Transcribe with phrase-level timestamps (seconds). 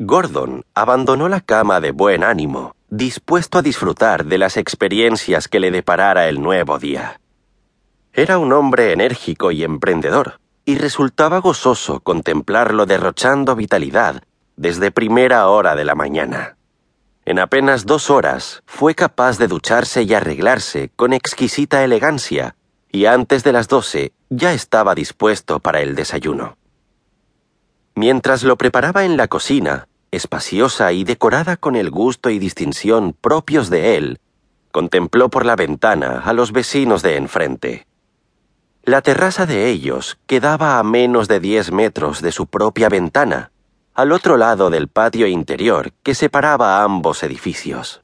[0.00, 5.72] Gordon abandonó la cama de buen ánimo, dispuesto a disfrutar de las experiencias que le
[5.72, 7.20] deparara el nuevo día.
[8.12, 14.22] Era un hombre enérgico y emprendedor, y resultaba gozoso contemplarlo derrochando vitalidad
[14.56, 16.56] desde primera hora de la mañana.
[17.24, 22.54] En apenas dos horas fue capaz de ducharse y arreglarse con exquisita elegancia,
[22.92, 26.56] y antes de las doce ya estaba dispuesto para el desayuno.
[27.98, 33.70] Mientras lo preparaba en la cocina, espaciosa y decorada con el gusto y distinción propios
[33.70, 34.20] de él,
[34.70, 37.88] contempló por la ventana a los vecinos de enfrente.
[38.84, 43.50] La terraza de ellos quedaba a menos de diez metros de su propia ventana,
[43.94, 48.02] al otro lado del patio interior que separaba ambos edificios.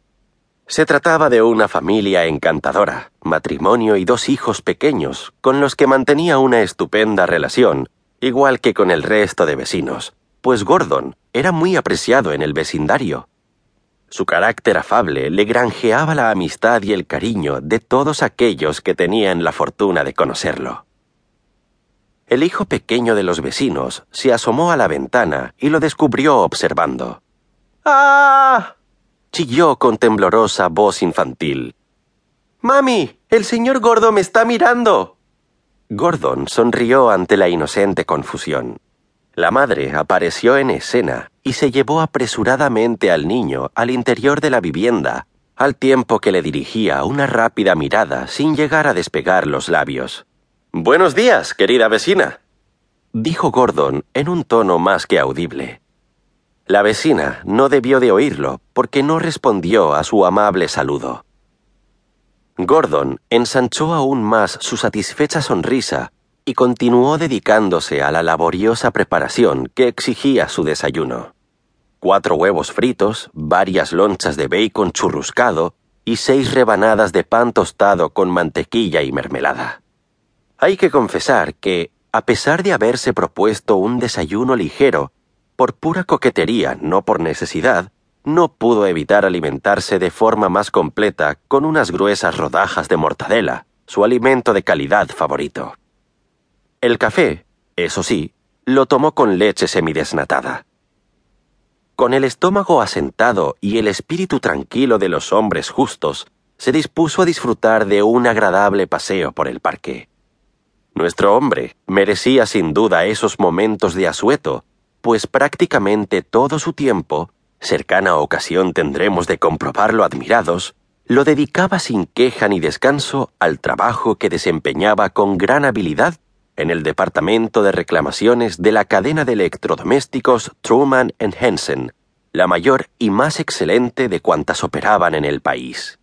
[0.67, 6.39] Se trataba de una familia encantadora, matrimonio y dos hijos pequeños, con los que mantenía
[6.39, 7.89] una estupenda relación
[8.25, 13.29] igual que con el resto de vecinos, pues Gordon era muy apreciado en el vecindario.
[14.09, 19.43] Su carácter afable le granjeaba la amistad y el cariño de todos aquellos que tenían
[19.43, 20.87] la fortuna de conocerlo.
[22.27, 27.23] El hijo pequeño de los vecinos se asomó a la ventana y lo descubrió observando.
[27.85, 28.77] ¡Ah!
[29.33, 31.75] chilló con temblorosa voz infantil.
[32.61, 35.14] Mami, el señor Gordo me está mirando.
[35.91, 38.79] Gordon sonrió ante la inocente confusión.
[39.35, 44.61] La madre apareció en escena y se llevó apresuradamente al niño al interior de la
[44.61, 50.27] vivienda, al tiempo que le dirigía una rápida mirada sin llegar a despegar los labios.
[50.73, 52.41] Buenos días, querida vecina,
[53.13, 55.81] dijo Gordon en un tono más que audible.
[56.67, 61.25] La vecina no debió de oírlo porque no respondió a su amable saludo.
[62.57, 66.13] Gordon ensanchó aún más su satisfecha sonrisa
[66.45, 71.35] y continuó dedicándose a la laboriosa preparación que exigía su desayuno.
[71.99, 75.75] Cuatro huevos fritos, varias lonchas de bacon churruscado
[76.05, 79.83] y seis rebanadas de pan tostado con mantequilla y mermelada.
[80.59, 85.11] Hay que confesar que, a pesar de haberse propuesto un desayuno ligero,
[85.57, 87.91] por pura coquetería, no por necesidad,
[88.25, 94.03] no pudo evitar alimentarse de forma más completa con unas gruesas rodajas de mortadela, su
[94.03, 95.75] alimento de calidad favorito.
[96.81, 97.45] El café,
[97.77, 98.33] eso sí,
[98.65, 100.65] lo tomó con leche semidesnatada.
[101.97, 106.27] Con el estómago asentado y el espíritu tranquilo de los hombres justos,
[106.57, 110.09] se dispuso a disfrutar de un agradable paseo por el parque.
[110.95, 114.65] Nuestro hombre merecía sin duda esos momentos de asueto,
[115.03, 117.31] pues prácticamente todo su tiempo
[117.65, 120.75] cercana ocasión tendremos de comprobarlo admirados,
[121.07, 126.15] lo dedicaba sin queja ni descanso al trabajo que desempeñaba con gran habilidad
[126.57, 131.93] en el departamento de reclamaciones de la cadena de electrodomésticos Truman Hansen,
[132.33, 135.99] la mayor y más excelente de cuantas operaban en el país.